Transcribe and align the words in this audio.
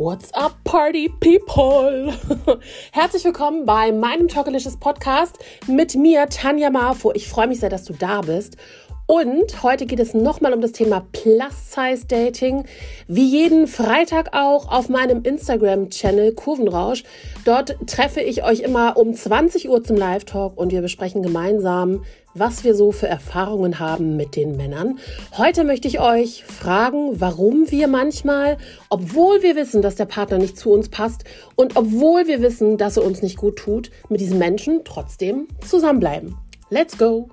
What's 0.00 0.32
up, 0.32 0.62
Party 0.62 1.08
People? 1.08 2.14
Herzlich 2.92 3.24
willkommen 3.24 3.66
bei 3.66 3.90
meinem 3.90 4.28
Talkalicious 4.28 4.76
Podcast 4.76 5.40
mit 5.66 5.96
mir, 5.96 6.28
Tanja 6.28 6.70
Marfo. 6.70 7.10
Ich 7.14 7.26
freue 7.26 7.48
mich 7.48 7.58
sehr, 7.58 7.68
dass 7.68 7.82
du 7.82 7.94
da 7.94 8.20
bist. 8.20 8.56
Und 9.10 9.62
heute 9.62 9.86
geht 9.86 10.00
es 10.00 10.12
nochmal 10.12 10.52
um 10.52 10.60
das 10.60 10.72
Thema 10.72 11.06
Plus-Size-Dating. 11.12 12.66
Wie 13.06 13.24
jeden 13.24 13.66
Freitag 13.66 14.34
auch 14.34 14.70
auf 14.70 14.90
meinem 14.90 15.22
Instagram-Channel 15.22 16.34
Kurvenrausch. 16.34 17.04
Dort 17.46 17.78
treffe 17.86 18.20
ich 18.20 18.44
euch 18.44 18.60
immer 18.60 18.98
um 18.98 19.14
20 19.14 19.70
Uhr 19.70 19.82
zum 19.82 19.96
Live-Talk 19.96 20.58
und 20.58 20.72
wir 20.72 20.82
besprechen 20.82 21.22
gemeinsam, 21.22 22.04
was 22.34 22.64
wir 22.64 22.74
so 22.74 22.92
für 22.92 23.08
Erfahrungen 23.08 23.78
haben 23.78 24.18
mit 24.18 24.36
den 24.36 24.58
Männern. 24.58 24.98
Heute 25.38 25.64
möchte 25.64 25.88
ich 25.88 26.00
euch 26.00 26.44
fragen, 26.44 27.18
warum 27.18 27.70
wir 27.70 27.88
manchmal, 27.88 28.58
obwohl 28.90 29.42
wir 29.42 29.56
wissen, 29.56 29.80
dass 29.80 29.94
der 29.94 30.04
Partner 30.04 30.36
nicht 30.36 30.58
zu 30.58 30.70
uns 30.70 30.90
passt 30.90 31.24
und 31.56 31.76
obwohl 31.76 32.26
wir 32.26 32.42
wissen, 32.42 32.76
dass 32.76 32.98
er 32.98 33.04
uns 33.04 33.22
nicht 33.22 33.38
gut 33.38 33.56
tut, 33.56 33.90
mit 34.10 34.20
diesem 34.20 34.36
Menschen 34.36 34.82
trotzdem 34.84 35.48
zusammenbleiben. 35.66 36.36
Let's 36.68 36.98
go! 36.98 37.30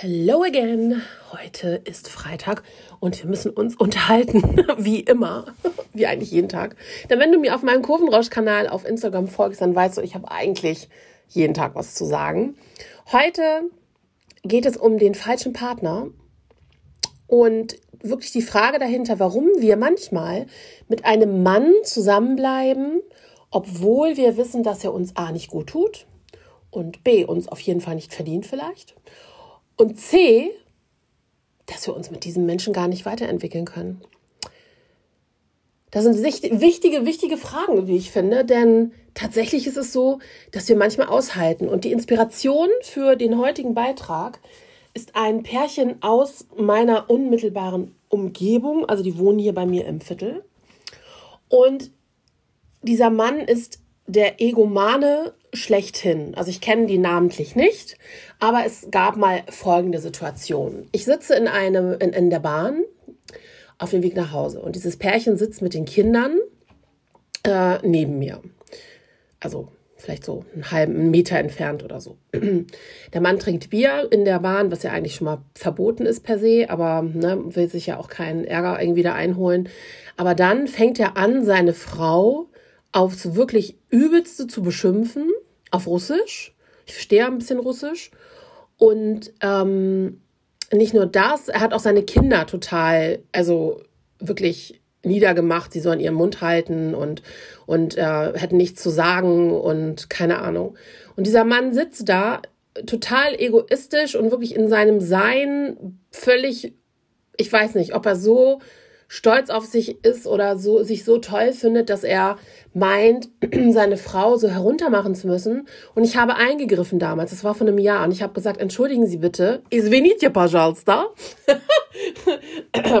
Hello 0.00 0.44
again. 0.44 1.02
Heute 1.32 1.80
ist 1.82 2.06
Freitag 2.06 2.62
und 3.00 3.20
wir 3.20 3.28
müssen 3.28 3.50
uns 3.50 3.74
unterhalten, 3.74 4.44
wie 4.78 5.00
immer, 5.00 5.46
wie 5.92 6.06
eigentlich 6.06 6.30
jeden 6.30 6.48
Tag. 6.48 6.76
Denn 7.10 7.18
wenn 7.18 7.32
du 7.32 7.40
mir 7.40 7.52
auf 7.52 7.64
meinem 7.64 7.82
Kurvenrausch-Kanal 7.82 8.68
auf 8.68 8.84
Instagram 8.84 9.26
folgst, 9.26 9.60
dann 9.60 9.74
weißt 9.74 9.98
du, 9.98 10.02
ich 10.02 10.14
habe 10.14 10.30
eigentlich 10.30 10.88
jeden 11.30 11.52
Tag 11.52 11.74
was 11.74 11.96
zu 11.96 12.04
sagen. 12.04 12.54
Heute 13.10 13.42
geht 14.44 14.66
es 14.66 14.76
um 14.76 14.98
den 14.98 15.16
falschen 15.16 15.52
Partner 15.52 16.06
und 17.26 17.74
wirklich 18.00 18.30
die 18.30 18.42
Frage 18.42 18.78
dahinter, 18.78 19.18
warum 19.18 19.48
wir 19.58 19.76
manchmal 19.76 20.46
mit 20.86 21.06
einem 21.06 21.42
Mann 21.42 21.72
zusammenbleiben, 21.82 23.02
obwohl 23.50 24.16
wir 24.16 24.36
wissen, 24.36 24.62
dass 24.62 24.84
er 24.84 24.94
uns 24.94 25.16
A 25.16 25.32
nicht 25.32 25.50
gut 25.50 25.66
tut 25.66 26.06
und 26.70 27.02
B 27.02 27.24
uns 27.24 27.48
auf 27.48 27.58
jeden 27.58 27.80
Fall 27.80 27.96
nicht 27.96 28.14
verdient 28.14 28.46
vielleicht 28.46 28.94
und 29.78 29.98
C, 29.98 30.50
dass 31.66 31.86
wir 31.86 31.96
uns 31.96 32.10
mit 32.10 32.24
diesem 32.24 32.44
Menschen 32.46 32.72
gar 32.72 32.88
nicht 32.88 33.06
weiterentwickeln 33.06 33.64
können. 33.64 34.00
Das 35.90 36.04
sind 36.04 36.22
wichtige, 36.22 37.06
wichtige 37.06 37.38
Fragen, 37.38 37.86
wie 37.86 37.96
ich 37.96 38.10
finde, 38.10 38.44
denn 38.44 38.92
tatsächlich 39.14 39.66
ist 39.66 39.78
es 39.78 39.92
so, 39.92 40.18
dass 40.50 40.68
wir 40.68 40.76
manchmal 40.76 41.08
aushalten. 41.08 41.66
Und 41.66 41.84
die 41.84 41.92
Inspiration 41.92 42.68
für 42.82 43.16
den 43.16 43.38
heutigen 43.38 43.72
Beitrag 43.72 44.38
ist 44.92 45.16
ein 45.16 45.42
Pärchen 45.42 46.02
aus 46.02 46.46
meiner 46.56 47.08
unmittelbaren 47.08 47.94
Umgebung. 48.08 48.84
Also 48.84 49.02
die 49.02 49.18
wohnen 49.18 49.38
hier 49.38 49.54
bei 49.54 49.64
mir 49.64 49.86
im 49.86 50.02
Viertel. 50.02 50.44
Und 51.48 51.90
dieser 52.82 53.08
Mann 53.08 53.38
ist 53.40 53.80
der 54.08 54.40
Egomane 54.40 55.32
schlechthin. 55.52 56.34
Also 56.34 56.50
ich 56.50 56.60
kenne 56.60 56.86
die 56.86 56.98
namentlich 56.98 57.54
nicht, 57.54 57.96
aber 58.40 58.64
es 58.66 58.88
gab 58.90 59.16
mal 59.16 59.42
folgende 59.48 60.00
Situation. 60.00 60.88
Ich 60.92 61.04
sitze 61.04 61.34
in 61.36 61.46
einem 61.46 61.92
in, 61.98 62.12
in 62.12 62.30
der 62.30 62.40
Bahn 62.40 62.82
auf 63.78 63.90
dem 63.90 64.02
Weg 64.02 64.16
nach 64.16 64.32
Hause 64.32 64.60
und 64.60 64.74
dieses 64.74 64.96
Pärchen 64.96 65.36
sitzt 65.36 65.62
mit 65.62 65.74
den 65.74 65.84
Kindern 65.84 66.38
äh, 67.44 67.78
neben 67.86 68.18
mir. 68.18 68.40
Also 69.40 69.68
vielleicht 69.96 70.24
so 70.24 70.44
einen 70.54 70.70
halben 70.70 71.10
Meter 71.10 71.38
entfernt 71.38 71.84
oder 71.84 72.00
so. 72.00 72.16
Der 72.32 73.20
Mann 73.20 73.38
trinkt 73.38 73.70
Bier 73.70 74.06
in 74.10 74.24
der 74.24 74.38
Bahn, 74.38 74.70
was 74.70 74.84
ja 74.84 74.92
eigentlich 74.92 75.16
schon 75.16 75.24
mal 75.24 75.42
verboten 75.54 76.06
ist 76.06 76.20
per 76.20 76.38
se, 76.38 76.66
aber 76.68 77.02
ne, 77.02 77.38
will 77.56 77.68
sich 77.68 77.86
ja 77.86 77.98
auch 77.98 78.08
keinen 78.08 78.44
Ärger 78.44 78.80
irgendwie 78.80 79.02
da 79.02 79.14
einholen. 79.14 79.68
Aber 80.16 80.34
dann 80.34 80.68
fängt 80.68 81.00
er 81.00 81.16
an, 81.16 81.44
seine 81.44 81.74
Frau 81.74 82.47
aufs 82.92 83.34
wirklich 83.34 83.76
übelste 83.90 84.46
zu 84.46 84.62
beschimpfen, 84.62 85.30
auf 85.70 85.86
Russisch. 85.86 86.54
Ich 86.86 86.94
verstehe 86.94 87.26
ein 87.26 87.38
bisschen 87.38 87.58
Russisch. 87.58 88.10
Und 88.76 89.32
ähm, 89.40 90.20
nicht 90.72 90.94
nur 90.94 91.06
das, 91.06 91.48
er 91.48 91.60
hat 91.60 91.74
auch 91.74 91.80
seine 91.80 92.02
Kinder 92.02 92.46
total, 92.46 93.20
also 93.32 93.82
wirklich 94.18 94.80
niedergemacht, 95.04 95.72
sie 95.72 95.80
sollen 95.80 96.00
ihren 96.00 96.14
Mund 96.14 96.40
halten 96.40 96.94
und, 96.94 97.22
und 97.66 97.96
äh, 97.96 98.38
hätten 98.38 98.56
nichts 98.56 98.82
zu 98.82 98.90
sagen 98.90 99.52
und 99.52 100.10
keine 100.10 100.40
Ahnung. 100.40 100.76
Und 101.16 101.26
dieser 101.26 101.44
Mann 101.44 101.72
sitzt 101.72 102.08
da 102.08 102.42
total 102.86 103.34
egoistisch 103.34 104.14
und 104.14 104.30
wirklich 104.30 104.54
in 104.54 104.68
seinem 104.68 105.00
Sein 105.00 105.98
völlig, 106.10 106.74
ich 107.36 107.52
weiß 107.52 107.74
nicht, 107.74 107.94
ob 107.94 108.06
er 108.06 108.16
so 108.16 108.60
stolz 109.13 109.51
auf 109.51 109.65
sich 109.65 110.03
ist 110.03 110.25
oder 110.25 110.57
so, 110.57 110.81
sich 110.81 111.03
so 111.03 111.19
toll 111.19 111.53
findet, 111.53 111.91
dass 111.91 112.03
er 112.03 112.37
meint, 112.73 113.29
seine 113.69 113.97
Frau 113.97 114.37
so 114.37 114.49
heruntermachen 114.49 115.13
zu 115.13 115.27
müssen. 115.27 115.67
Und 115.93 116.03
ich 116.03 116.17
habe 116.17 116.35
eingegriffen 116.35 116.97
damals, 116.97 117.29
das 117.29 117.43
war 117.43 117.53
vor 117.53 117.67
einem 117.67 117.77
Jahr, 117.77 118.03
und 118.03 118.11
ich 118.11 118.23
habe 118.23 118.33
gesagt, 118.33 118.59
entschuldigen 118.59 119.05
Sie 119.05 119.17
bitte, 119.17 119.61
извините, 119.69 120.31
пожалуйста. 120.31 121.09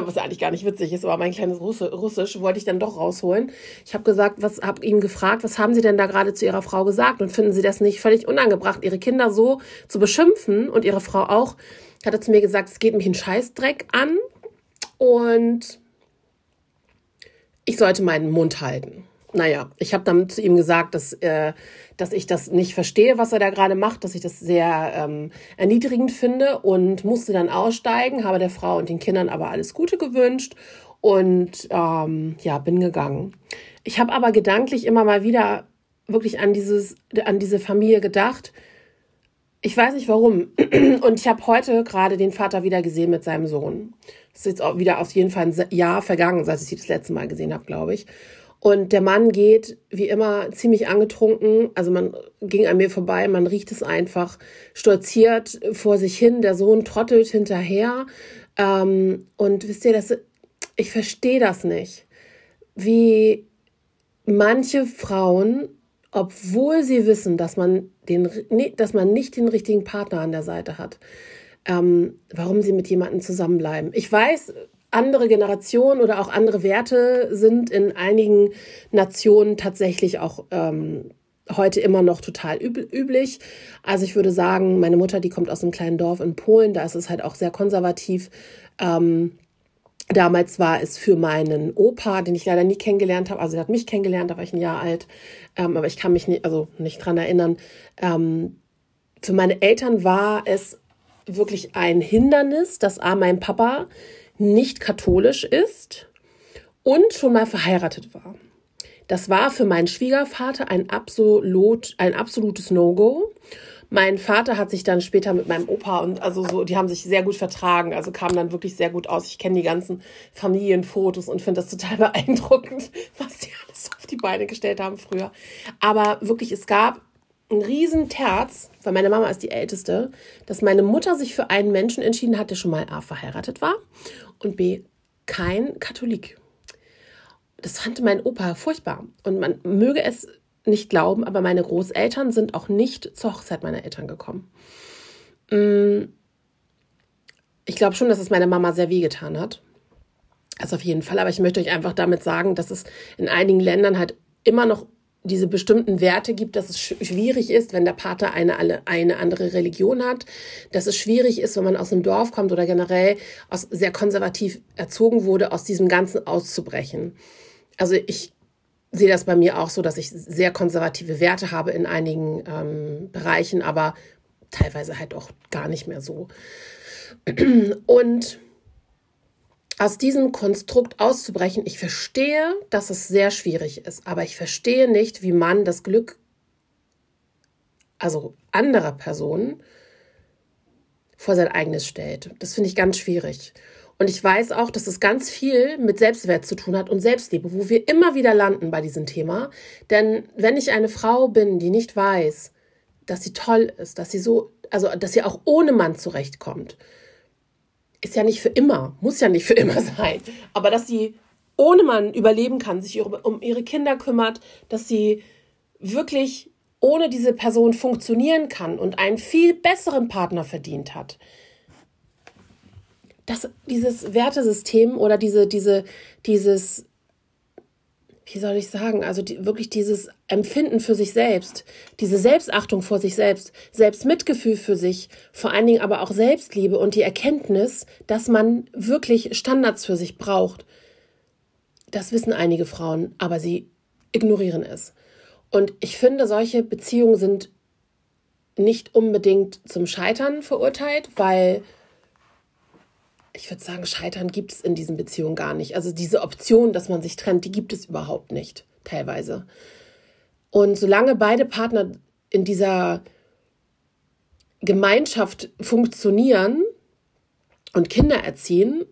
was 0.05 0.13
ja 0.15 0.21
eigentlich 0.21 0.39
gar 0.39 0.51
nicht 0.51 0.65
witzig 0.65 0.93
ist, 0.93 1.03
aber 1.03 1.17
mein 1.17 1.31
kleines 1.31 1.59
Russisch 1.59 2.39
wollte 2.39 2.59
ich 2.59 2.65
dann 2.65 2.79
doch 2.79 2.95
rausholen. 2.95 3.51
Ich 3.83 3.95
habe 3.95 4.03
gesagt, 4.03 4.35
was 4.39 4.61
habe 4.61 4.85
ihm 4.85 4.99
gefragt, 4.99 5.43
was 5.43 5.57
haben 5.57 5.73
Sie 5.73 5.81
denn 5.81 5.97
da 5.97 6.05
gerade 6.05 6.35
zu 6.35 6.45
Ihrer 6.45 6.61
Frau 6.61 6.85
gesagt 6.85 7.23
und 7.23 7.29
finden 7.29 7.53
Sie 7.53 7.63
das 7.63 7.81
nicht 7.81 8.01
völlig 8.01 8.27
unangebracht, 8.27 8.83
Ihre 8.83 8.99
Kinder 8.99 9.31
so 9.31 9.61
zu 9.87 9.97
beschimpfen 9.97 10.69
und 10.69 10.85
Ihre 10.85 11.01
Frau 11.01 11.23
auch? 11.23 11.55
Hat 12.05 12.13
er 12.13 12.21
zu 12.21 12.29
mir 12.29 12.41
gesagt, 12.41 12.69
es 12.69 12.77
geht 12.77 12.95
mich 12.95 13.05
einen 13.05 13.15
Scheißdreck 13.15 13.87
an 13.91 14.17
und 14.99 15.79
ich 17.68 17.76
sollte 17.76 18.02
meinen 18.02 18.30
Mund 18.30 18.62
halten. 18.62 19.04
Naja, 19.34 19.70
ich 19.76 19.92
habe 19.92 20.02
dann 20.02 20.30
zu 20.30 20.40
ihm 20.40 20.56
gesagt, 20.56 20.94
dass, 20.94 21.12
äh, 21.12 21.52
dass 21.98 22.14
ich 22.14 22.24
das 22.24 22.50
nicht 22.50 22.72
verstehe, 22.72 23.18
was 23.18 23.34
er 23.34 23.38
da 23.38 23.50
gerade 23.50 23.74
macht, 23.74 24.04
dass 24.04 24.14
ich 24.14 24.22
das 24.22 24.40
sehr 24.40 24.92
ähm, 24.96 25.32
erniedrigend 25.58 26.10
finde 26.10 26.60
und 26.60 27.04
musste 27.04 27.34
dann 27.34 27.50
aussteigen, 27.50 28.24
habe 28.24 28.38
der 28.38 28.48
Frau 28.48 28.78
und 28.78 28.88
den 28.88 28.98
Kindern 28.98 29.28
aber 29.28 29.50
alles 29.50 29.74
Gute 29.74 29.98
gewünscht 29.98 30.54
und 31.02 31.68
ähm, 31.68 32.36
ja, 32.40 32.56
bin 32.56 32.80
gegangen. 32.80 33.36
Ich 33.84 34.00
habe 34.00 34.14
aber 34.14 34.32
gedanklich 34.32 34.86
immer 34.86 35.04
mal 35.04 35.22
wieder 35.22 35.66
wirklich 36.06 36.40
an, 36.40 36.54
dieses, 36.54 36.94
an 37.22 37.38
diese 37.38 37.58
Familie 37.58 38.00
gedacht. 38.00 38.54
Ich 39.60 39.76
weiß 39.76 39.94
nicht 39.94 40.08
warum. 40.08 40.52
Und 41.02 41.20
ich 41.20 41.26
habe 41.26 41.46
heute 41.46 41.82
gerade 41.84 42.16
den 42.16 42.32
Vater 42.32 42.62
wieder 42.62 42.82
gesehen 42.82 43.10
mit 43.10 43.24
seinem 43.24 43.46
Sohn. 43.46 43.94
Das 44.32 44.40
ist 44.42 44.46
jetzt 44.46 44.62
auch 44.62 44.78
wieder 44.78 45.00
auf 45.00 45.10
jeden 45.12 45.30
Fall 45.30 45.46
ein 45.46 45.66
Jahr 45.70 46.00
vergangen, 46.00 46.44
seit 46.44 46.60
ich 46.60 46.66
sie 46.66 46.76
das 46.76 46.88
letzte 46.88 47.12
Mal 47.12 47.26
gesehen 47.26 47.52
habe, 47.52 47.64
glaube 47.64 47.94
ich. 47.94 48.06
Und 48.60 48.92
der 48.92 49.00
Mann 49.00 49.30
geht 49.30 49.78
wie 49.90 50.08
immer 50.08 50.50
ziemlich 50.52 50.88
angetrunken. 50.88 51.70
Also 51.74 51.90
man 51.90 52.14
ging 52.40 52.66
an 52.66 52.76
mir 52.76 52.90
vorbei, 52.90 53.26
man 53.28 53.46
riecht 53.46 53.70
es 53.70 53.82
einfach, 53.82 54.38
stolziert 54.74 55.60
vor 55.72 55.98
sich 55.98 56.18
hin, 56.18 56.42
der 56.42 56.54
Sohn 56.54 56.84
trottelt 56.84 57.28
hinterher. 57.28 58.06
Ähm, 58.56 59.26
und 59.36 59.68
wisst 59.68 59.84
ihr, 59.84 59.92
das, 59.92 60.16
ich 60.76 60.90
verstehe 60.90 61.40
das 61.40 61.64
nicht. 61.64 62.06
Wie 62.74 63.46
manche 64.24 64.86
Frauen, 64.86 65.68
obwohl 66.10 66.82
sie 66.82 67.06
wissen, 67.06 67.36
dass 67.36 67.56
man, 67.56 67.90
den, 68.08 68.28
dass 68.76 68.92
man 68.92 69.12
nicht 69.12 69.36
den 69.36 69.48
richtigen 69.48 69.84
Partner 69.84 70.20
an 70.20 70.32
der 70.32 70.42
Seite 70.42 70.78
hat, 70.78 70.98
ähm, 71.66 72.18
warum 72.34 72.62
sie 72.62 72.72
mit 72.72 72.88
jemandem 72.88 73.20
zusammenbleiben. 73.20 73.90
Ich 73.94 74.10
weiß, 74.10 74.54
andere 74.90 75.28
Generationen 75.28 76.00
oder 76.00 76.20
auch 76.20 76.28
andere 76.28 76.62
Werte 76.62 77.28
sind 77.32 77.70
in 77.70 77.94
einigen 77.94 78.50
Nationen 78.90 79.56
tatsächlich 79.56 80.18
auch 80.18 80.46
ähm, 80.50 81.10
heute 81.56 81.80
immer 81.80 82.02
noch 82.02 82.20
total 82.20 82.62
üb 82.62 82.92
üblich. 82.92 83.38
Also 83.82 84.04
ich 84.04 84.16
würde 84.16 84.32
sagen, 84.32 84.80
meine 84.80 84.96
Mutter, 84.96 85.20
die 85.20 85.28
kommt 85.28 85.50
aus 85.50 85.62
einem 85.62 85.72
kleinen 85.72 85.98
Dorf 85.98 86.20
in 86.20 86.36
Polen, 86.36 86.74
da 86.74 86.84
ist 86.84 86.94
es 86.94 87.10
halt 87.10 87.22
auch 87.22 87.34
sehr 87.34 87.50
konservativ. 87.50 88.30
Ähm, 88.80 89.38
Damals 90.08 90.58
war 90.58 90.82
es 90.82 90.96
für 90.96 91.16
meinen 91.16 91.72
Opa, 91.74 92.22
den 92.22 92.34
ich 92.34 92.46
leider 92.46 92.64
nie 92.64 92.76
kennengelernt 92.76 93.28
habe, 93.28 93.40
also 93.40 93.56
er 93.56 93.60
hat 93.60 93.68
mich 93.68 93.86
kennengelernt, 93.86 94.30
da 94.30 94.36
war 94.36 94.44
ich 94.44 94.54
ein 94.54 94.60
Jahr 94.60 94.80
alt, 94.80 95.06
ähm, 95.54 95.76
aber 95.76 95.86
ich 95.86 95.98
kann 95.98 96.14
mich 96.14 96.26
nicht, 96.26 96.46
also 96.46 96.68
nicht 96.78 96.98
dran 96.98 97.18
erinnern. 97.18 97.58
Ähm, 97.98 98.56
für 99.22 99.34
meine 99.34 99.60
Eltern 99.60 100.04
war 100.04 100.44
es 100.46 100.78
wirklich 101.26 101.76
ein 101.76 102.00
Hindernis, 102.00 102.78
dass 102.78 102.98
A, 102.98 103.16
mein 103.16 103.38
Papa 103.38 103.86
nicht 104.38 104.80
katholisch 104.80 105.44
ist 105.44 106.08
und 106.82 107.12
schon 107.12 107.34
mal 107.34 107.44
verheiratet 107.44 108.14
war. 108.14 108.34
Das 109.08 109.28
war 109.28 109.50
für 109.50 109.64
meinen 109.64 109.88
Schwiegervater 109.88 110.70
ein, 110.70 110.90
absolut, 110.90 111.94
ein 111.98 112.14
absolutes 112.14 112.70
No-Go. 112.70 113.32
Mein 113.90 114.18
Vater 114.18 114.58
hat 114.58 114.70
sich 114.70 114.84
dann 114.84 115.00
später 115.00 115.32
mit 115.32 115.48
meinem 115.48 115.68
Opa 115.68 116.00
und 116.00 116.20
also 116.20 116.46
so, 116.46 116.64
die 116.64 116.76
haben 116.76 116.88
sich 116.88 117.04
sehr 117.04 117.22
gut 117.22 117.36
vertragen, 117.36 117.94
also 117.94 118.12
kamen 118.12 118.34
dann 118.34 118.52
wirklich 118.52 118.76
sehr 118.76 118.90
gut 118.90 119.08
aus. 119.08 119.26
Ich 119.26 119.38
kenne 119.38 119.56
die 119.56 119.62
ganzen 119.62 120.02
Familienfotos 120.32 121.28
und 121.28 121.40
finde 121.40 121.62
das 121.62 121.70
total 121.70 121.96
beeindruckend, 122.12 122.90
was 123.16 123.38
die 123.38 123.50
alles 123.66 123.90
auf 123.96 124.06
die 124.06 124.16
Beine 124.16 124.46
gestellt 124.46 124.80
haben 124.80 124.98
früher. 124.98 125.32
Aber 125.80 126.18
wirklich, 126.20 126.52
es 126.52 126.66
gab 126.66 127.00
ein 127.50 127.62
riesen 127.62 128.10
Terz, 128.10 128.70
weil 128.82 128.92
meine 128.92 129.08
Mama 129.08 129.28
ist 129.28 129.42
die 129.42 129.50
Älteste, 129.50 130.10
dass 130.44 130.60
meine 130.60 130.82
Mutter 130.82 131.14
sich 131.14 131.34
für 131.34 131.48
einen 131.48 131.72
Menschen 131.72 132.02
entschieden 132.02 132.38
hat, 132.38 132.50
der 132.50 132.56
schon 132.56 132.70
mal 132.70 132.86
A 132.90 133.00
verheiratet 133.00 133.62
war 133.62 133.76
und 134.38 134.56
B 134.56 134.82
kein 135.24 135.78
Katholik. 135.78 136.36
Das 137.56 137.80
fand 137.80 138.02
mein 138.02 138.20
Opa 138.20 138.54
furchtbar. 138.54 139.04
Und 139.24 139.40
man 139.40 139.60
möge 139.62 140.02
es 140.02 140.26
nicht 140.68 140.90
glauben, 140.90 141.24
aber 141.24 141.40
meine 141.40 141.62
Großeltern 141.62 142.32
sind 142.32 142.54
auch 142.54 142.68
nicht 142.68 143.16
zur 143.16 143.34
Hochzeit 143.34 143.62
meiner 143.62 143.84
Eltern 143.84 144.06
gekommen. 144.06 144.50
Mm, 145.50 146.04
ich 147.64 147.76
glaube 147.76 147.96
schon, 147.96 148.08
dass 148.08 148.18
es 148.18 148.30
meine 148.30 148.46
Mama 148.46 148.72
sehr 148.72 148.88
wehgetan 148.88 149.38
hat. 149.38 149.62
Also 150.58 150.76
auf 150.76 150.82
jeden 150.82 151.02
Fall. 151.02 151.18
Aber 151.18 151.30
ich 151.30 151.38
möchte 151.38 151.60
euch 151.60 151.70
einfach 151.70 151.92
damit 151.92 152.22
sagen, 152.22 152.54
dass 152.54 152.70
es 152.70 152.84
in 153.16 153.28
einigen 153.28 153.60
Ländern 153.60 153.98
halt 153.98 154.14
immer 154.44 154.66
noch 154.66 154.86
diese 155.24 155.46
bestimmten 155.46 156.00
Werte 156.00 156.32
gibt, 156.32 156.56
dass 156.56 156.70
es 156.70 156.80
schwierig 156.80 157.50
ist, 157.50 157.72
wenn 157.72 157.84
der 157.84 157.92
Pater 157.92 158.32
eine, 158.32 158.86
eine 158.86 159.16
andere 159.18 159.52
Religion 159.52 160.02
hat, 160.02 160.24
dass 160.72 160.86
es 160.86 160.96
schwierig 160.96 161.40
ist, 161.40 161.56
wenn 161.56 161.64
man 161.64 161.76
aus 161.76 161.92
einem 161.92 162.02
Dorf 162.02 162.32
kommt 162.32 162.52
oder 162.52 162.66
generell 162.66 163.16
aus, 163.50 163.62
sehr 163.70 163.92
konservativ 163.92 164.60
erzogen 164.76 165.24
wurde, 165.24 165.52
aus 165.52 165.64
diesem 165.64 165.88
Ganzen 165.88 166.26
auszubrechen. 166.26 167.16
Also 167.76 167.94
ich 167.94 168.32
sehe 168.90 169.08
das 169.08 169.24
bei 169.24 169.36
mir 169.36 169.58
auch 169.58 169.70
so, 169.70 169.82
dass 169.82 169.98
ich 169.98 170.10
sehr 170.10 170.52
konservative 170.52 171.20
Werte 171.20 171.50
habe 171.50 171.72
in 171.72 171.86
einigen 171.86 172.44
ähm, 172.46 173.10
Bereichen, 173.12 173.62
aber 173.62 173.94
teilweise 174.50 174.98
halt 174.98 175.14
auch 175.14 175.30
gar 175.50 175.68
nicht 175.68 175.86
mehr 175.86 176.00
so. 176.00 176.28
Und 177.86 178.38
aus 179.78 179.98
diesem 179.98 180.32
Konstrukt 180.32 180.98
auszubrechen, 180.98 181.62
ich 181.66 181.78
verstehe, 181.78 182.54
dass 182.70 182.90
es 182.90 183.06
sehr 183.08 183.30
schwierig 183.30 183.86
ist, 183.86 184.06
aber 184.06 184.24
ich 184.24 184.36
verstehe 184.36 184.90
nicht, 184.90 185.22
wie 185.22 185.32
man 185.32 185.64
das 185.64 185.82
Glück, 185.82 186.18
also 187.98 188.34
anderer 188.50 188.92
Personen, 188.92 189.62
vor 191.16 191.34
sein 191.34 191.48
eigenes 191.48 191.86
stellt. 191.86 192.30
Das 192.38 192.54
finde 192.54 192.68
ich 192.68 192.76
ganz 192.76 192.96
schwierig. 192.96 193.52
Und 193.98 194.08
ich 194.08 194.22
weiß 194.22 194.52
auch, 194.52 194.70
dass 194.70 194.86
es 194.86 195.00
ganz 195.00 195.28
viel 195.28 195.76
mit 195.78 195.98
Selbstwert 195.98 196.46
zu 196.46 196.54
tun 196.54 196.76
hat 196.76 196.88
und 196.88 197.00
Selbstliebe, 197.00 197.52
wo 197.52 197.68
wir 197.68 197.88
immer 197.88 198.14
wieder 198.14 198.32
landen 198.32 198.70
bei 198.70 198.80
diesem 198.80 199.06
Thema. 199.06 199.50
Denn 199.90 200.24
wenn 200.36 200.56
ich 200.56 200.70
eine 200.70 200.88
Frau 200.88 201.28
bin, 201.28 201.58
die 201.58 201.70
nicht 201.70 201.96
weiß, 201.96 202.52
dass 203.06 203.24
sie 203.24 203.32
toll 203.32 203.72
ist, 203.76 203.98
dass 203.98 204.12
sie 204.12 204.20
so, 204.20 204.52
also 204.70 204.88
dass 204.96 205.14
sie 205.14 205.22
auch 205.22 205.40
ohne 205.44 205.72
Mann 205.72 205.96
zurechtkommt, 205.96 206.76
ist 208.00 208.14
ja 208.14 208.22
nicht 208.22 208.40
für 208.40 208.50
immer, 208.50 208.96
muss 209.00 209.18
ja 209.18 209.28
nicht 209.28 209.46
für 209.46 209.54
immer 209.54 209.80
sein, 209.96 210.20
aber 210.54 210.70
dass 210.70 210.86
sie 210.86 211.14
ohne 211.56 211.82
Mann 211.82 212.14
überleben 212.14 212.58
kann, 212.58 212.80
sich 212.80 213.00
um 213.00 213.42
ihre 213.42 213.64
Kinder 213.64 213.96
kümmert, 213.96 214.40
dass 214.68 214.86
sie 214.86 215.24
wirklich 215.80 216.52
ohne 216.78 217.08
diese 217.08 217.32
Person 217.32 217.72
funktionieren 217.72 218.48
kann 218.48 218.78
und 218.78 219.00
einen 219.00 219.18
viel 219.18 219.54
besseren 219.54 220.06
Partner 220.06 220.44
verdient 220.44 220.94
hat. 220.94 221.18
Das, 223.28 223.46
dieses 223.66 224.14
Wertesystem 224.14 224.96
oder 224.96 225.18
diese, 225.18 225.46
diese, 225.46 225.84
dieses 226.24 226.86
wie 228.32 228.38
soll 228.38 228.56
ich 228.56 228.68
sagen, 228.68 229.04
also 229.04 229.22
die, 229.22 229.44
wirklich 229.44 229.70
dieses 229.70 230.08
Empfinden 230.28 230.80
für 230.80 230.94
sich 230.94 231.12
selbst, 231.12 231.64
diese 232.00 232.18
Selbstachtung 232.18 232.82
vor 232.82 232.98
sich 232.98 233.14
selbst, 233.14 233.52
Selbstmitgefühl 233.72 234.56
für 234.56 234.76
sich, 234.76 235.08
vor 235.32 235.52
allen 235.52 235.66
Dingen 235.66 235.80
aber 235.80 236.02
auch 236.02 236.10
Selbstliebe 236.10 236.78
und 236.78 236.94
die 236.94 237.02
Erkenntnis, 237.02 237.86
dass 238.06 238.28
man 238.28 238.68
wirklich 238.72 239.36
Standards 239.36 239.84
für 239.84 239.96
sich 239.96 240.18
braucht. 240.18 240.64
Das 241.90 242.12
wissen 242.12 242.32
einige 242.32 242.66
Frauen, 242.66 243.14
aber 243.18 243.40
sie 243.40 243.70
ignorieren 244.12 244.62
es. 244.62 244.94
Und 245.50 245.72
ich 245.80 245.96
finde, 245.96 246.26
solche 246.26 246.62
Beziehungen 246.62 247.16
sind 247.16 247.50
nicht 248.56 248.94
unbedingt 248.94 249.60
zum 249.68 249.86
Scheitern 249.86 250.42
verurteilt, 250.42 251.10
weil 251.16 251.62
ich 253.38 253.50
würde 253.50 253.62
sagen, 253.62 253.86
Scheitern 253.86 254.28
gibt 254.32 254.52
es 254.52 254.60
in 254.60 254.74
diesen 254.74 254.96
Beziehungen 254.96 255.36
gar 255.36 255.54
nicht. 255.54 255.76
Also 255.76 255.92
diese 255.92 256.22
Option, 256.22 256.72
dass 256.72 256.88
man 256.88 257.02
sich 257.02 257.16
trennt, 257.16 257.44
die 257.44 257.52
gibt 257.52 257.72
es 257.72 257.86
überhaupt 257.86 258.32
nicht, 258.32 258.66
teilweise. 258.82 259.46
Und 260.50 260.76
solange 260.76 261.14
beide 261.14 261.44
Partner 261.44 261.92
in 262.30 262.44
dieser 262.44 263.02
Gemeinschaft 264.60 265.50
funktionieren 265.60 266.64
und 267.74 267.88
Kinder 267.88 268.16
erziehen, 268.24 268.84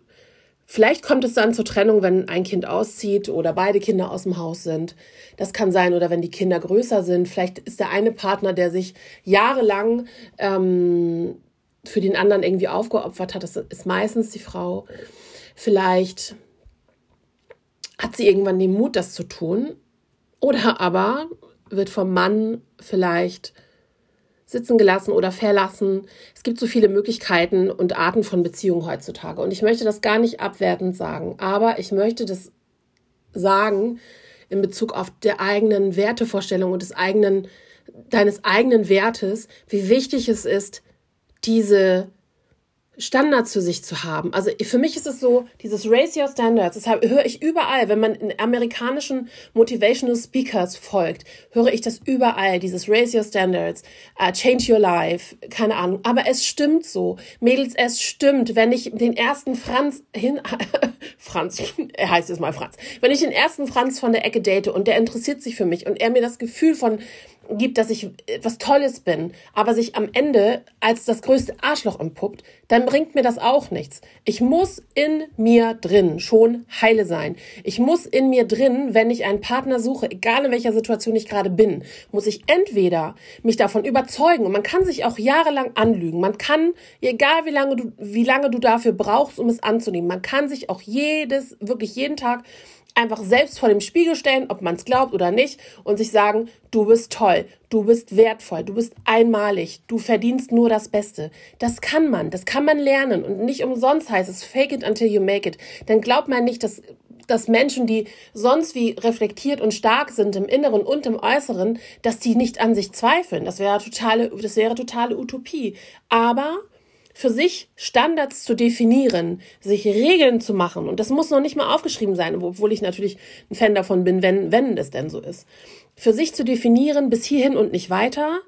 vielleicht 0.65 1.03
kommt 1.03 1.25
es 1.25 1.33
dann 1.33 1.53
zur 1.53 1.65
Trennung, 1.65 2.01
wenn 2.01 2.29
ein 2.29 2.43
Kind 2.43 2.65
auszieht 2.65 3.27
oder 3.27 3.51
beide 3.51 3.81
Kinder 3.81 4.11
aus 4.11 4.23
dem 4.23 4.37
Haus 4.37 4.63
sind. 4.63 4.95
Das 5.35 5.51
kann 5.51 5.73
sein. 5.73 5.93
Oder 5.93 6.09
wenn 6.09 6.21
die 6.21 6.31
Kinder 6.31 6.59
größer 6.59 7.03
sind. 7.03 7.27
Vielleicht 7.27 7.59
ist 7.59 7.81
der 7.81 7.89
eine 7.89 8.13
Partner, 8.13 8.53
der 8.53 8.71
sich 8.71 8.93
jahrelang 9.23 10.07
ähm, 10.37 11.35
für 11.87 12.01
den 12.01 12.15
anderen 12.15 12.43
irgendwie 12.43 12.67
aufgeopfert 12.67 13.35
hat, 13.35 13.43
das 13.43 13.55
ist 13.55 13.85
meistens 13.85 14.31
die 14.31 14.39
Frau. 14.39 14.85
Vielleicht 15.55 16.35
hat 17.97 18.15
sie 18.15 18.27
irgendwann 18.27 18.59
den 18.59 18.73
Mut, 18.73 18.95
das 18.95 19.13
zu 19.13 19.23
tun. 19.23 19.75
Oder 20.39 20.79
aber 20.79 21.27
wird 21.69 21.89
vom 21.89 22.13
Mann 22.13 22.61
vielleicht 22.79 23.53
sitzen 24.45 24.77
gelassen 24.77 25.11
oder 25.11 25.31
verlassen. 25.31 26.07
Es 26.33 26.43
gibt 26.43 26.59
so 26.59 26.67
viele 26.67 26.87
Möglichkeiten 26.87 27.69
und 27.69 27.97
Arten 27.97 28.23
von 28.23 28.43
Beziehungen 28.43 28.85
heutzutage. 28.85 29.41
Und 29.41 29.51
ich 29.51 29.61
möchte 29.61 29.83
das 29.83 30.01
gar 30.01 30.19
nicht 30.19 30.39
abwertend 30.39 30.95
sagen, 30.95 31.35
aber 31.37 31.79
ich 31.79 31.91
möchte 31.91 32.25
das 32.25 32.51
sagen 33.33 33.99
in 34.49 34.61
Bezug 34.61 34.93
auf 34.93 35.11
der 35.21 35.41
eigenen 35.41 35.97
Wertevorstellung 35.97 36.71
und 36.71 36.81
des 36.81 36.93
eigenen, 36.93 37.47
deines 38.09 38.45
eigenen 38.45 38.87
Wertes, 38.87 39.49
wie 39.67 39.89
wichtig 39.89 40.29
es 40.29 40.45
ist, 40.45 40.81
diese 41.47 42.11
Standards 42.97 43.53
für 43.53 43.61
sich 43.61 43.83
zu 43.83 44.03
haben. 44.03 44.33
Also 44.33 44.49
für 44.63 44.79
mich 44.79 44.95
ist 44.95 45.05
es 45.05 45.19
so, 45.19 45.45
dieses 45.61 45.89
Raise 45.89 46.19
Your 46.19 46.27
Standards, 46.27 46.81
das 46.81 46.87
höre 46.87 47.25
ich 47.25 47.41
überall, 47.43 47.89
wenn 47.89 47.99
man 47.99 48.15
in 48.15 48.39
amerikanischen 48.39 49.29
Motivational 49.53 50.15
Speakers 50.15 50.75
folgt, 50.75 51.23
höre 51.51 51.67
ich 51.67 51.81
das 51.81 51.99
überall, 52.03 52.59
dieses 52.59 52.89
Raise 52.89 53.15
Your 53.15 53.23
Standards, 53.23 53.83
uh, 54.19 54.31
Change 54.31 54.73
Your 54.73 54.79
Life, 54.79 55.35
keine 55.49 55.75
Ahnung. 55.75 55.99
Aber 56.03 56.23
es 56.27 56.45
stimmt 56.45 56.85
so. 56.85 57.17
Mädels, 57.39 57.73
es 57.75 58.01
stimmt, 58.01 58.55
wenn 58.55 58.71
ich 58.71 58.91
den 58.93 59.15
ersten 59.15 59.55
Franz 59.55 60.03
hin, 60.15 60.41
Franz, 61.17 61.61
er 61.93 62.09
heißt 62.09 62.29
jetzt 62.29 62.39
mal 62.39 62.53
Franz, 62.53 62.77
wenn 63.01 63.11
ich 63.11 63.19
den 63.19 63.31
ersten 63.31 63.67
Franz 63.67 63.99
von 63.99 64.11
der 64.11 64.25
Ecke 64.25 64.41
date 64.41 64.69
und 64.69 64.87
der 64.87 64.97
interessiert 64.97 65.41
sich 65.43 65.55
für 65.55 65.65
mich 65.65 65.85
und 65.85 66.01
er 66.01 66.09
mir 66.09 66.21
das 66.21 66.39
Gefühl 66.39 66.73
von 66.73 66.99
gibt, 67.51 67.77
dass 67.77 67.89
ich 67.89 68.09
etwas 68.25 68.57
Tolles 68.57 68.99
bin, 68.99 69.33
aber 69.53 69.73
sich 69.73 69.95
am 69.95 70.09
Ende 70.13 70.63
als 70.79 71.05
das 71.05 71.21
größte 71.21 71.55
Arschloch 71.61 71.99
entpuppt, 71.99 72.43
dann 72.67 72.85
bringt 72.85 73.15
mir 73.15 73.21
das 73.21 73.37
auch 73.37 73.71
nichts. 73.71 74.01
Ich 74.25 74.41
muss 74.41 74.83
in 74.93 75.23
mir 75.37 75.73
drin 75.73 76.19
schon 76.19 76.65
heile 76.81 77.05
sein. 77.05 77.35
Ich 77.63 77.79
muss 77.79 78.05
in 78.05 78.29
mir 78.29 78.45
drin, 78.45 78.89
wenn 78.93 79.09
ich 79.09 79.25
einen 79.25 79.41
Partner 79.41 79.79
suche, 79.79 80.11
egal 80.11 80.45
in 80.45 80.51
welcher 80.51 80.73
Situation 80.73 81.15
ich 81.15 81.27
gerade 81.27 81.49
bin, 81.49 81.83
muss 82.11 82.27
ich 82.27 82.41
entweder 82.47 83.15
mich 83.43 83.55
davon 83.55 83.85
überzeugen 83.85 84.45
und 84.45 84.51
man 84.51 84.63
kann 84.63 84.83
sich 84.83 85.05
auch 85.05 85.17
jahrelang 85.17 85.71
anlügen. 85.75 86.19
Man 86.19 86.37
kann, 86.37 86.73
egal 87.01 87.45
wie 87.45 87.51
lange 87.51 87.75
du, 87.75 87.91
wie 87.97 88.25
lange 88.25 88.49
du 88.49 88.59
dafür 88.59 88.91
brauchst, 88.91 89.39
um 89.39 89.49
es 89.49 89.63
anzunehmen, 89.63 90.07
man 90.07 90.21
kann 90.21 90.49
sich 90.49 90.69
auch 90.69 90.81
jedes, 90.81 91.55
wirklich 91.59 91.95
jeden 91.95 92.17
Tag 92.17 92.43
einfach 92.97 93.23
selbst 93.23 93.59
vor 93.59 93.69
dem 93.69 93.79
Spiegel 93.79 94.15
stellen, 94.15 94.47
ob 94.49 94.61
man 94.61 94.75
es 94.75 94.85
glaubt 94.85 95.13
oder 95.13 95.31
nicht, 95.31 95.59
und 95.83 95.97
sich 95.97 96.11
sagen, 96.11 96.49
du 96.71 96.85
bist 96.85 97.13
toll, 97.13 97.45
du 97.69 97.83
bist 97.83 98.17
wertvoll, 98.17 98.63
du 98.63 98.73
bist 98.73 98.93
einmalig, 99.05 99.81
du 99.87 99.99
verdienst 99.99 100.51
nur 100.51 100.67
das 100.67 100.89
Beste. 100.89 101.31
Das 101.59 101.79
kann 101.79 102.09
man, 102.09 102.31
das 102.31 102.45
kann 102.45 102.65
man 102.65 102.79
lernen 102.79 103.23
und 103.23 103.45
nicht 103.45 103.63
umsonst 103.63 104.09
heißt 104.09 104.29
es 104.29 104.43
fake 104.43 104.71
it 104.71 104.83
until 104.83 105.07
you 105.07 105.21
make 105.21 105.47
it. 105.47 105.57
Dann 105.85 106.01
glaubt 106.01 106.27
man 106.27 106.43
nicht, 106.43 106.63
dass 106.63 106.81
dass 107.27 107.49
Menschen, 107.49 107.87
die 107.87 108.05
sonst 108.33 108.73
wie 108.73 108.91
reflektiert 108.91 109.59
und 109.59 109.73
stark 109.73 110.11
sind 110.11 110.37
im 110.37 110.45
Inneren 110.45 110.81
und 110.81 111.05
im 111.05 111.19
Äußeren, 111.19 111.77
dass 112.01 112.19
die 112.19 112.35
nicht 112.35 112.61
an 112.61 112.73
sich 112.73 112.93
zweifeln. 112.93 113.43
Das 113.43 113.59
wäre 113.59 113.79
totale, 113.79 114.29
das 114.29 114.55
wäre 114.55 114.75
totale 114.75 115.17
Utopie. 115.17 115.75
Aber 116.07 116.59
für 117.17 117.31
sich 117.31 117.67
Standards 117.75 118.43
zu 118.43 118.53
definieren, 118.53 119.41
sich 119.59 119.85
Regeln 119.85 120.39
zu 120.39 120.53
machen. 120.53 120.87
Und 120.87 120.99
das 120.99 121.09
muss 121.09 121.31
noch 121.31 121.39
nicht 121.39 121.55
mal 121.55 121.73
aufgeschrieben 121.73 122.13
sein, 122.13 122.35
obwohl 122.43 122.71
ich 122.71 122.83
natürlich 122.83 123.17
ein 123.49 123.55
Fan 123.55 123.73
davon 123.73 124.03
bin, 124.03 124.21
wenn, 124.21 124.51
wenn 124.51 124.77
es 124.77 124.91
denn 124.91 125.09
so 125.09 125.19
ist. 125.19 125.47
Für 125.95 126.13
sich 126.13 126.35
zu 126.35 126.45
definieren, 126.45 127.09
bis 127.09 127.25
hierhin 127.25 127.57
und 127.57 127.71
nicht 127.71 127.89
weiter, 127.89 128.41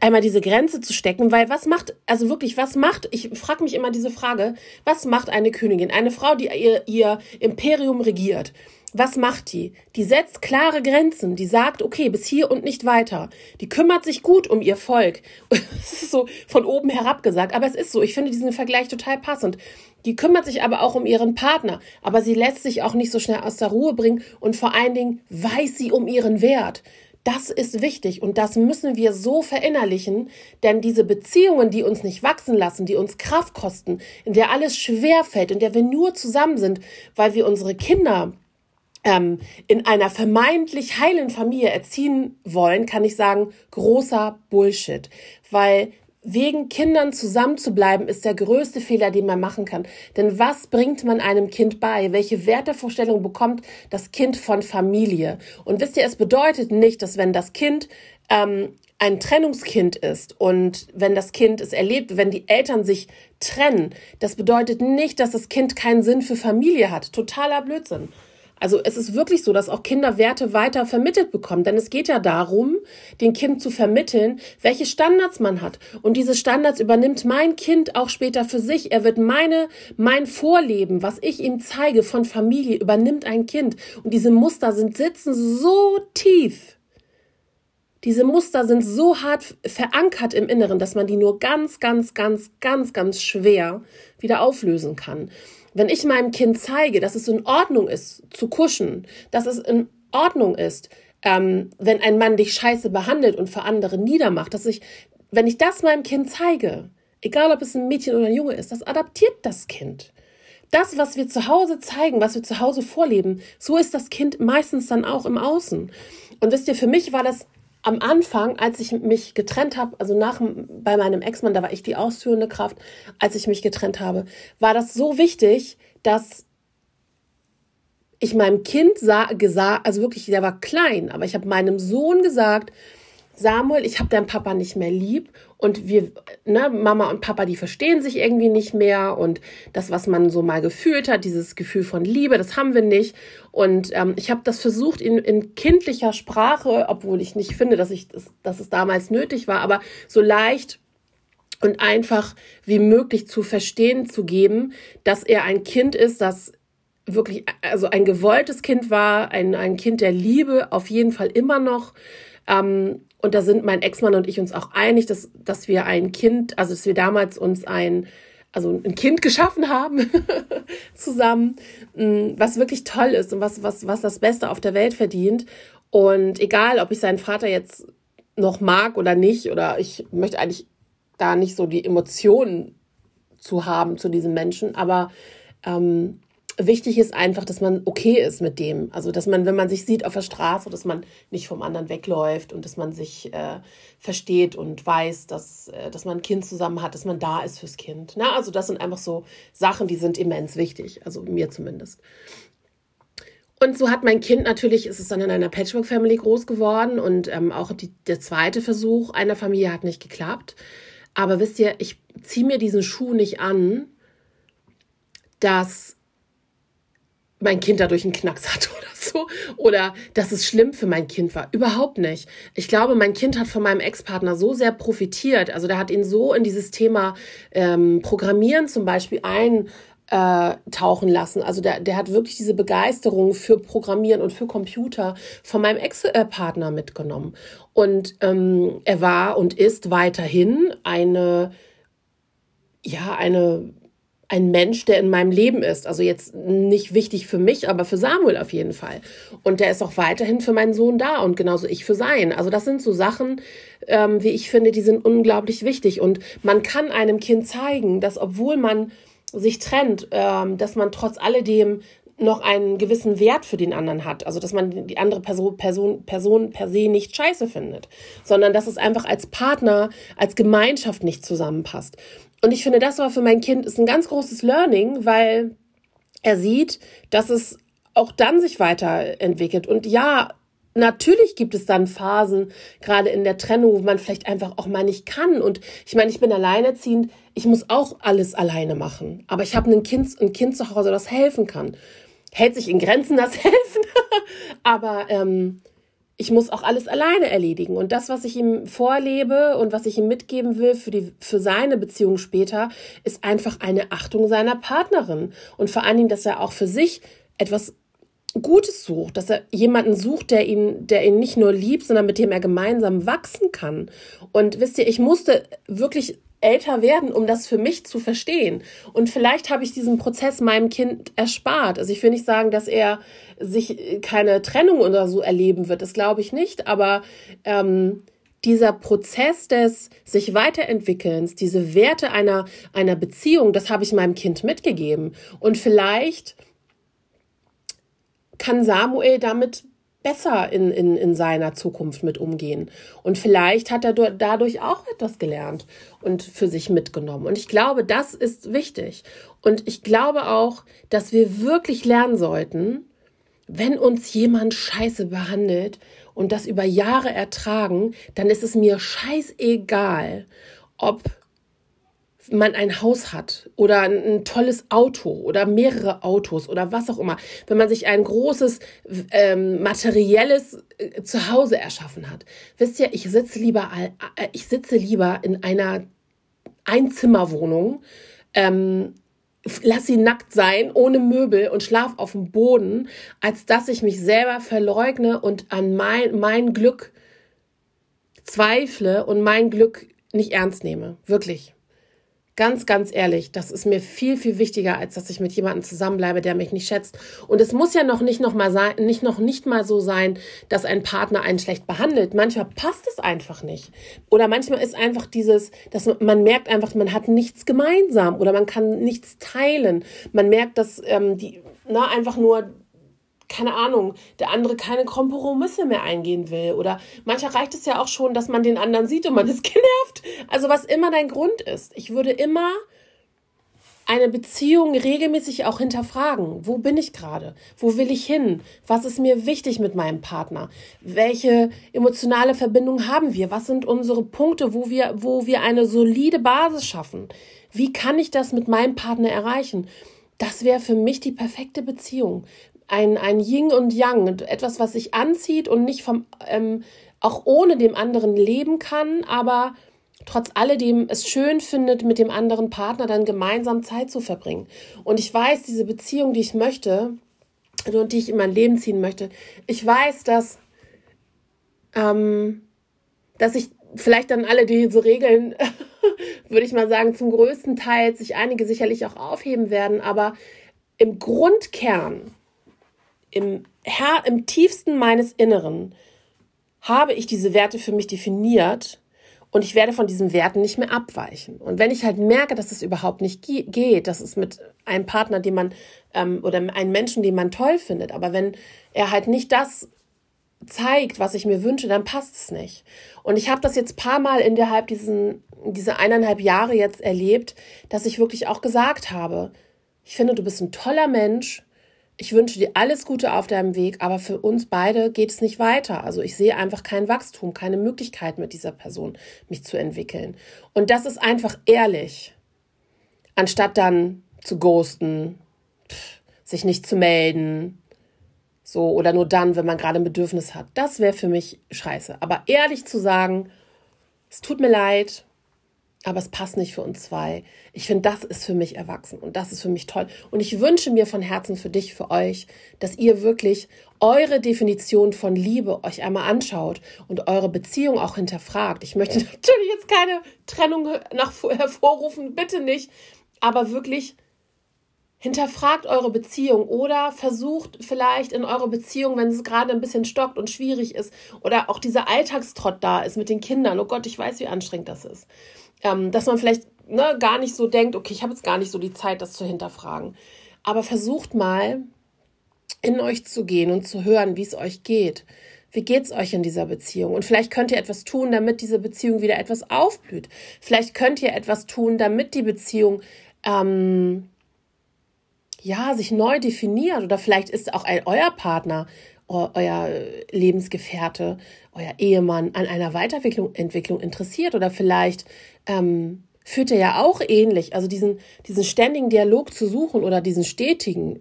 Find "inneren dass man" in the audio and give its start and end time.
90.46-91.06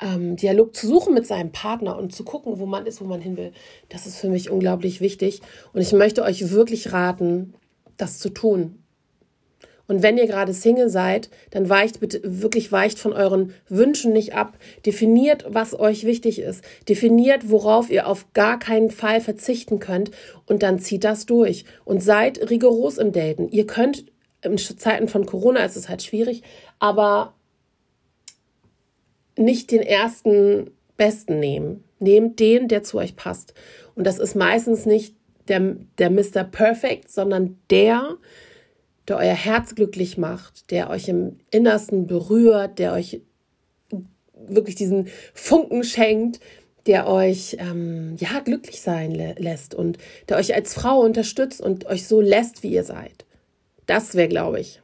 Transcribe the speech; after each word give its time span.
ähm, 0.00 0.36
Dialog 0.36 0.74
zu 0.76 0.86
suchen 0.86 1.12
mit 1.12 1.26
seinem 1.26 1.50
Partner 1.50 1.98
und 1.98 2.14
zu 2.14 2.24
gucken, 2.24 2.58
wo 2.60 2.66
man 2.66 2.86
ist, 2.86 3.00
wo 3.00 3.04
man 3.04 3.20
hin 3.20 3.36
will, 3.36 3.52
das 3.88 4.06
ist 4.06 4.18
für 4.18 4.28
mich 4.28 4.48
unglaublich 4.48 5.00
wichtig. 5.00 5.40
Und 5.72 5.80
ich 5.80 5.92
möchte 5.92 6.22
euch 6.22 6.50
wirklich 6.50 6.92
raten, 6.92 7.54
das 7.96 8.18
zu 8.20 8.30
tun. 8.30 8.82
Und 9.88 10.02
wenn 10.02 10.18
ihr 10.18 10.26
gerade 10.26 10.52
Single 10.52 10.90
seid, 10.90 11.30
dann 11.50 11.68
weicht 11.68 12.00
bitte 12.00 12.20
wirklich 12.22 12.70
weicht 12.70 12.98
von 12.98 13.12
euren 13.12 13.54
Wünschen 13.68 14.12
nicht 14.12 14.34
ab. 14.34 14.56
Definiert, 14.86 15.46
was 15.48 15.78
euch 15.78 16.04
wichtig 16.04 16.38
ist. 16.40 16.62
Definiert, 16.88 17.50
worauf 17.50 17.90
ihr 17.90 18.06
auf 18.06 18.26
gar 18.34 18.58
keinen 18.58 18.90
Fall 18.90 19.20
verzichten 19.20 19.80
könnt 19.80 20.10
und 20.46 20.62
dann 20.62 20.78
zieht 20.78 21.04
das 21.04 21.26
durch 21.26 21.64
und 21.84 22.02
seid 22.02 22.50
rigoros 22.50 22.98
im 22.98 23.12
Daten. 23.12 23.48
Ihr 23.48 23.66
könnt 23.66 24.04
in 24.42 24.56
Zeiten 24.58 25.08
von 25.08 25.26
Corona 25.26 25.64
ist 25.64 25.76
es 25.76 25.88
halt 25.88 26.02
schwierig, 26.02 26.42
aber 26.78 27.34
nicht 29.36 29.70
den 29.70 29.82
ersten 29.82 30.70
besten 30.96 31.40
nehmen. 31.40 31.84
Nehmt 31.98 32.38
den, 32.38 32.68
der 32.68 32.82
zu 32.82 32.98
euch 32.98 33.16
passt. 33.16 33.54
Und 33.94 34.06
das 34.06 34.18
ist 34.18 34.36
meistens 34.36 34.86
nicht 34.86 35.14
der, 35.48 35.76
der 35.98 36.10
Mr. 36.10 36.44
Perfect, 36.44 37.10
sondern 37.10 37.58
der, 37.70 38.16
der 39.08 39.16
euer 39.16 39.34
Herz 39.34 39.74
glücklich 39.74 40.18
macht, 40.18 40.70
der 40.70 40.90
euch 40.90 41.08
im 41.08 41.38
Innersten 41.50 42.06
berührt, 42.06 42.78
der 42.78 42.92
euch 42.92 43.20
wirklich 44.46 44.76
diesen 44.76 45.08
Funken 45.34 45.82
schenkt, 45.82 46.40
der 46.86 47.06
euch 47.08 47.56
ähm, 47.58 48.16
ja 48.18 48.40
glücklich 48.40 48.80
sein 48.80 49.10
lä 49.10 49.34
lässt 49.36 49.74
und 49.74 49.98
der 50.28 50.36
euch 50.36 50.54
als 50.54 50.74
Frau 50.74 51.00
unterstützt 51.00 51.60
und 51.60 51.86
euch 51.86 52.06
so 52.06 52.20
lässt, 52.20 52.62
wie 52.62 52.70
ihr 52.70 52.84
seid. 52.84 53.26
Das 53.86 54.14
wäre, 54.14 54.28
glaube 54.28 54.60
ich, 54.60 54.80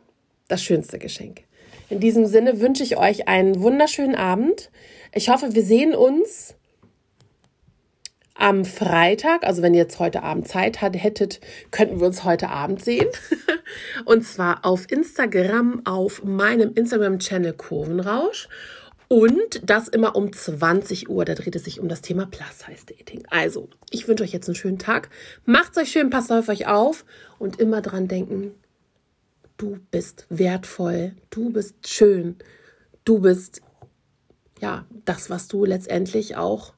das 0.49 0.63
schönste 0.63 0.99
Geschenk. 0.99 1.43
In 1.91 2.01
diesem 2.01 2.27
Sinne 2.27 2.61
wünsche 2.61 2.83
ich 2.83 2.97
euch 2.97 3.29
einen 3.29 3.61
wunderschönen 3.61 4.15
Abend. 4.15 4.71
Ich 5.15 5.29
hoffe, 5.29 5.55
wir 5.55 5.63
sehen 5.63 5.95
uns 5.95 6.55
am 8.35 8.64
Freitag, 8.64 9.44
also 9.44 9.62
wenn 9.62 9.75
ihr 9.75 9.83
jetzt 9.83 10.01
heute 10.01 10.23
Abend 10.23 10.49
Zeit 10.49 10.83
hättet, 10.83 11.40
könnten 11.70 12.01
wir 12.01 12.07
uns 12.07 12.25
heute 12.25 12.51
Abend 12.51 12.85
sehen. 12.85 13.07
Und 14.05 14.25
zwar 14.25 14.64
auf 14.64 14.90
Instagram, 14.90 15.83
auf 15.87 16.25
meinem 16.25 16.75
Instagram-Channel 16.75 17.53
Kurvenrausch. 17.55 18.49
Und 19.09 19.62
das 19.62 19.88
immer 19.88 20.16
um 20.16 20.33
20 20.33 21.09
Uhr. 21.09 21.25
Da 21.25 21.35
dreht 21.35 21.55
es 21.55 21.64
sich 21.64 21.79
um 21.79 21.88
das 21.88 22.03
Thema 22.03 22.27
Plus-Size-Dating. 22.27 23.25
Also, 23.31 23.68
ich 23.90 24.09
wünsche 24.09 24.25
euch 24.25 24.33
jetzt 24.33 24.49
einen 24.49 24.57
schönen 24.57 24.79
Tag. 24.79 25.11
Macht's 25.44 25.79
euch 25.79 25.92
schön, 25.92 26.11
passt 26.11 26.33
auf 26.33 26.49
euch 26.49 26.66
auf 26.66 27.05
und 27.38 27.61
immer 27.61 27.81
dran 27.83 28.09
denken, 28.09 28.53
du 29.57 29.79
bist 29.90 30.27
wertvoll, 30.31 31.14
du 31.31 31.51
bist 31.51 31.88
schön, 31.88 32.37
du 33.05 33.20
bist 33.20 33.62
ja 34.61 34.87
das, 35.05 35.31
was 35.31 35.49
du 35.49 35.64
letztendlich 35.64 36.37
auch, 36.37 36.74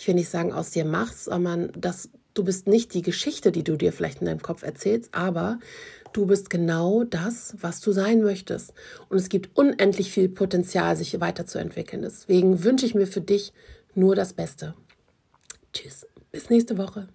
ich 0.00 0.08
will 0.08 0.14
nicht 0.14 0.30
sagen 0.30 0.54
aus 0.54 0.70
dir 0.70 0.86
machst, 0.86 1.24
sondern 1.24 1.70
das, 1.76 2.08
du 2.32 2.42
bist 2.42 2.66
nicht 2.66 2.94
die 2.94 3.02
Geschichte, 3.02 3.52
die 3.52 3.62
du 3.62 3.76
dir 3.76 3.92
vielleicht 3.92 4.20
in 4.20 4.26
deinem 4.26 4.40
Kopf 4.40 4.62
erzählst, 4.62 5.14
aber 5.14 5.58
du 6.14 6.24
bist 6.24 6.48
genau 6.48 7.04
das, 7.04 7.54
was 7.60 7.80
du 7.80 7.92
sein 7.92 8.22
möchtest. 8.22 8.72
Und 9.10 9.18
es 9.18 9.28
gibt 9.28 9.54
unendlich 9.58 10.10
viel 10.10 10.30
Potenzial, 10.30 10.96
sich 10.96 11.20
weiterzuentwickeln. 11.20 12.00
Deswegen 12.00 12.64
wünsche 12.64 12.86
ich 12.86 12.94
mir 12.94 13.06
für 13.06 13.20
dich 13.20 13.52
nur 13.94 14.16
das 14.16 14.32
Beste. 14.32 14.74
Tschüss, 15.74 16.06
bis 16.32 16.48
nächste 16.48 16.78
Woche. 16.78 17.08